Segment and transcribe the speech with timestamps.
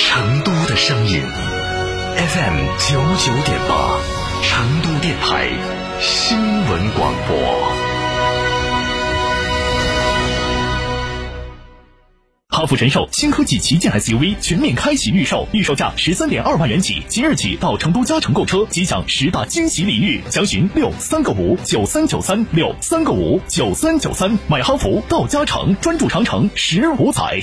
[0.00, 1.20] 成都的声音
[2.16, 3.98] ，FM 九九点八，
[4.44, 5.48] 成都电台
[6.00, 7.36] 新闻广播。
[12.48, 27.42] 哈弗神兽新科技旗舰 SUV 全面开启预售，预售价十三点二万元起，即日起到成都嘉诚购车，即享十大惊喜礼遇，详询六三个五九三九三六三个五九三九三，买哈弗到嘉诚，专注长城十五载。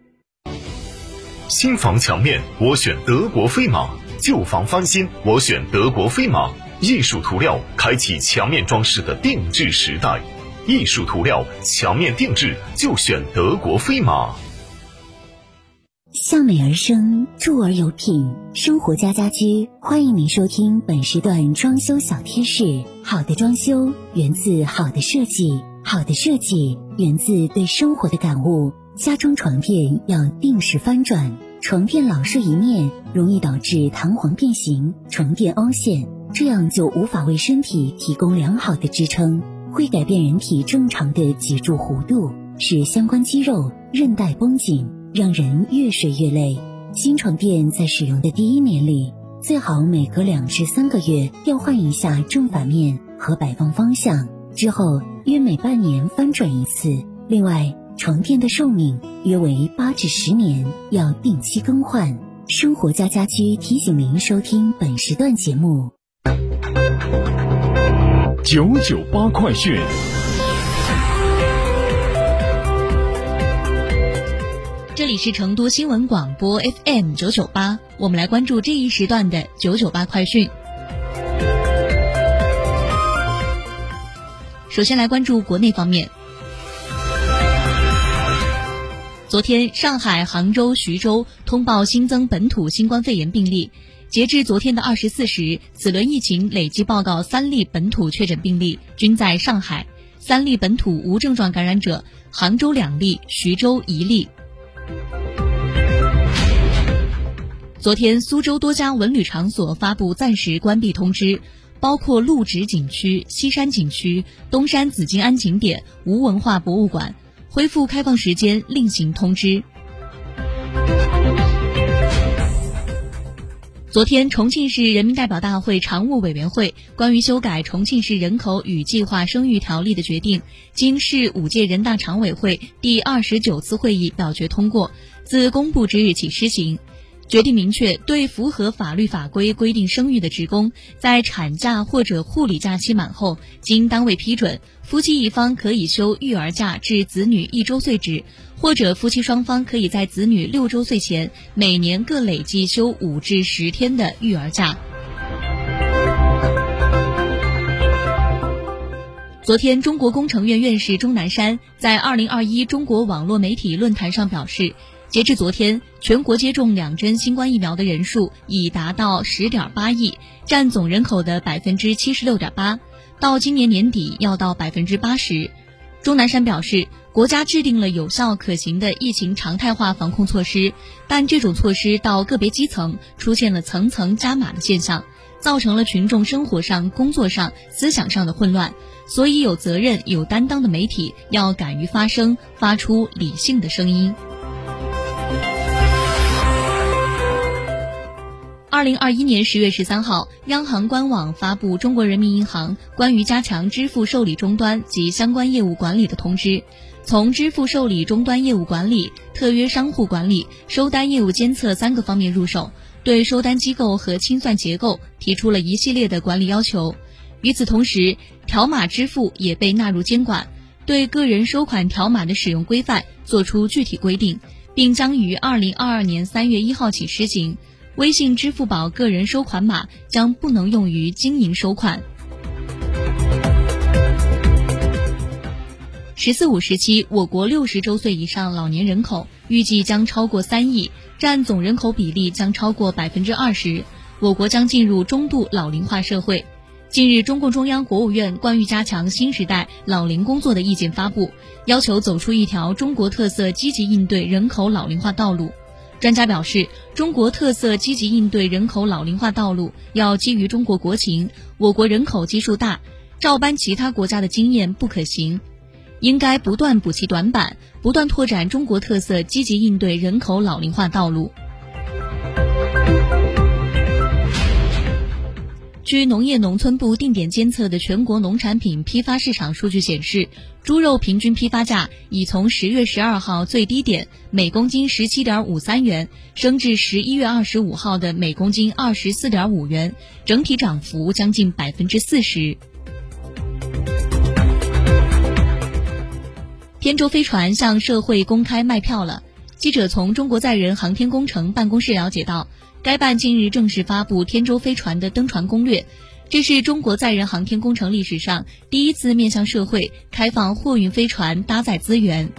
[1.51, 3.89] 新房墙面，我选德国飞马；
[4.21, 6.49] 旧房翻新，我选德国飞马。
[6.79, 10.21] 艺术涂料开启墙面装饰的定制时代，
[10.65, 14.33] 艺术涂料墙面定制就选德国飞马。
[16.13, 22.63] 向美而生，住而有品，生活家家居欢迎您收听本时段装修小贴士。
[23.03, 25.49] 好的装修源自好的设计，
[25.83, 28.71] 好的设计源自对生活的感悟。
[29.01, 39.41] 家中床垫要定时翻转，床垫老睡一面容易导致弹簧变形、床垫凹陷，这样就无法为身体提供良好的支撑，
[39.71, 46.59] 会改变人体正常的脊柱弧度，使相关肌肉、韧带绷紧，让人越睡越累。
[46.93, 49.11] 新床垫在使用的第一年里，
[49.41, 57.03] 最好每隔两至三个月调换一下正反面和摆放方向，之后约每半年翻转一次。
[57.27, 62.17] 另外，床垫的寿命约为八至十年，要定期更换。
[62.47, 65.91] 生活家家居提醒您收听本时段节目。
[68.43, 69.79] 九九八快讯。
[74.95, 80.49] 这里是成都新闻广播 FM 九九八，我们来关注这一时段的九九八快讯。
[84.69, 86.09] 首先来关注国内方面。
[89.31, 93.71] 昨天，上海、杭州、徐州通报新增本土新冠肺炎病例。
[94.09, 99.85] 截至昨天的二十四时，此轮疫情累计报告三例本土确诊病例，均在上海；
[100.19, 104.27] 三例本土无症状感染者，杭州两例，徐州一例。
[107.79, 111.41] 昨天，苏州多家文旅场所发布暂时关闭通知，
[111.79, 117.15] 包括陆直景区、西山景区、东山紫金庵景点、吴文化博物馆。
[117.53, 119.61] 恢复开放时间另行通知。
[123.89, 130.41] 昨天，重庆市人民代表大会常务委员会关于修改《重庆市人口与计划生育条例》的决定，
[130.73, 134.89] 经市五届人大常委会第二十九次会议表决通过，
[135.25, 136.79] 自公布之日起施行。
[137.31, 148.25] 决定明确，对符合法律法规规定生育的职工，在产假或者护理假期满后，经单位批准，夫妻一方可以休育儿假至子女一周岁止，
[148.57, 154.77] 或者夫妻双方可以在子女六周岁前，每年各累计休五至十天的育儿假。
[159.41, 164.75] 昨天，中国工程院院士钟南山在二零二一中国网络媒体论坛上表示。
[165.11, 172.79] 截至昨天，全国接种两针新冠疫苗的人数已达到十点八亿，占总人口的百分之七十六点八。
[173.19, 175.51] 到今年年底要到百分之八十。
[176.01, 180.71] 钟南山表示，国家制定了有效可行的疫情常态化防控措施，
[181.09, 185.03] 但这种措施到个别基层出现了层层加码的现象，
[185.41, 188.73] 造成了群众生活上、工作上、思想上的混乱。
[189.07, 194.15] 所以，有责任、有担当的媒体要敢于发声，发出理性的声音。
[198.81, 206.49] 二零二一年十月十三号，央行官网发布《中国人民银行关于加强支付受理终端及相关业务管理的通知》。
[207.03, 212.71] 从支付受理终端业务管理、特约商户管理、收单业务监测三个方面入手，
[213.03, 216.95] 对收单机构和清算结构提出了一系列的管理要求。
[217.41, 218.17] 与此同时，
[218.47, 220.47] 条码支付也被纳入监管，
[220.87, 224.39] 对个人收款条码的使用规范作出具体规定，
[224.73, 227.59] 并将于二零二二年三月一号起施行。
[227.95, 232.01] 微信、支付宝个人收款码将不能用于经营收款。
[236.15, 243.83] “十四五”时期，我国六十周岁以上老年人口预计将超过三亿，占总人口比例将超过百分之二十，
[244.19, 246.45] 我国将进入中度老龄化社会。
[246.89, 251.31] 近日，中共中央、国务院关于加强新时代老龄工作的意见发布，
[251.65, 255.51] 要求走出一条中国特色积极应对人口老龄化道路。
[256.01, 262.79] 专家表示，中国特色积极应对人口老龄化道路要基于中国国情，我国人口基数大，
[263.19, 265.39] 照搬其他国家的经验不可行，
[265.99, 271.31] 应该不断补齐短板，不断拓展中国特色积极应对人口老龄化道路。
[275.91, 280.29] 据农业农村部定点监测的全国农产品批发市场数据显示，
[280.63, 289.93] 猪肉平均批发价已从十月十二号最低点每公斤十七点五三元升至十一月二十五号的每公斤二十四点五元，
[290.23, 292.55] 整体涨幅将近百分之四十。
[296.79, 299.23] 天舟飞船向社会公开卖票了。
[299.61, 302.47] 记者从中国载人航天工程办公室了解到。
[302.81, 305.85] 该办近日正式发布天舟飞船的登船攻略，
[306.29, 312.31] 这是中国载人航天工程历史上第一次面向社会开放货运飞船搭载资源。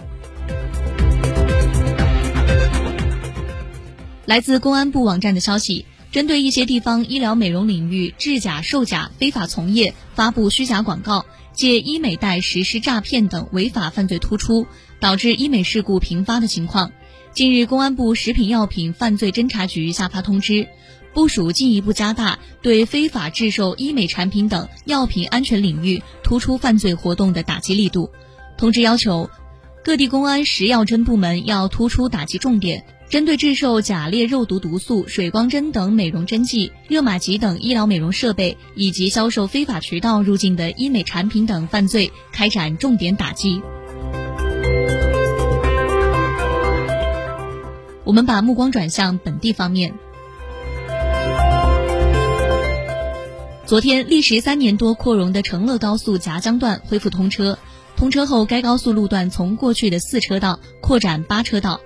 [4.25, 14.67] 来自公安部网站的消息，针对一些地方医疗美容领域制假售假、非法从业、发布虚假广告、借医美贷实施诈骗等违法犯罪突出，
[14.99, 16.91] 导致医美事故频发的情况。
[17.33, 20.67] 近日，公安部食品药品犯罪侦查局下发通知，
[21.15, 28.11] 部署进一步加大对非法制售医美产品等药品安全领域突出犯罪活动的打击力度。
[28.55, 29.31] 通知要求，
[29.83, 43.59] 各地公安食药侦部门要突出打击重点，针对制售假劣肉毒毒素、水光针等美容针剂、热玛吉等医疗美容设备，以及销售非法渠道入境的医美产品等犯罪开展重点打击。
[48.03, 49.93] 我们把目光转向本地方面。
[53.65, 57.57] 昨天，历时三年多扩容的成乐高速夹江段恢复通车。
[57.95, 61.79] 通车后，该高速路段从过去的四车道扩展八车道。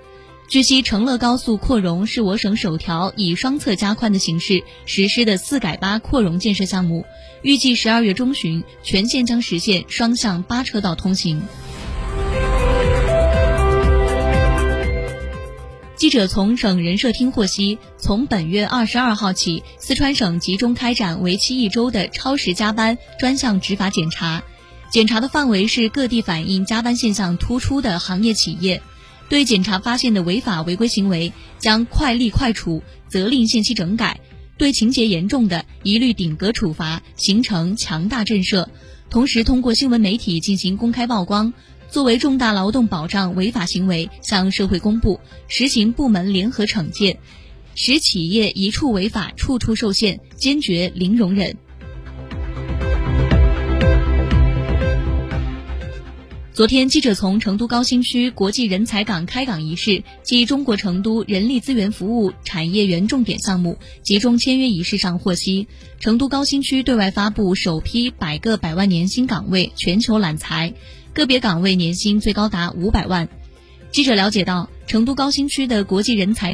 [0.48, 7.04] 据悉，成乐高速扩容是我省首条以双侧加宽的形式实施的四改八扩容建设项目，
[7.42, 11.42] 预计十二月中旬全线将实现双向八车道通行。
[15.98, 24.44] 记者从省人社厅获悉，从本月二十二号起，四川省集中开展为期一周的超时加班专项执法检查，
[24.92, 28.80] 检查的范围是各地反映加班现象突出的行业企业，
[29.28, 34.20] 对检查发现的违法违规行为，将快立快处，责令限期整改；
[34.56, 38.68] 对情节严重的，一律顶格处罚，形成强大震慑。
[39.10, 41.52] 同时，通过新闻媒体进行公开曝光。
[41.90, 47.18] 作为重大劳动保障违法行为向社会公布，实行部门联合惩戒，
[47.74, 51.56] 使企业一处违法处处受限，坚决零容忍。
[56.52, 65.68] 昨天，记者从成都高新区国际人才港开港仪式暨中国成都人力资源服务产业园重点项目集中签约仪式上获悉，
[66.00, 70.74] 成都高新区对外发布首批百个百万年薪岗位全球揽才。
[71.12, 73.28] 个别岗位年薪最高达五百万。
[73.90, 76.46] 记者了解到，成都高新区的国际人才。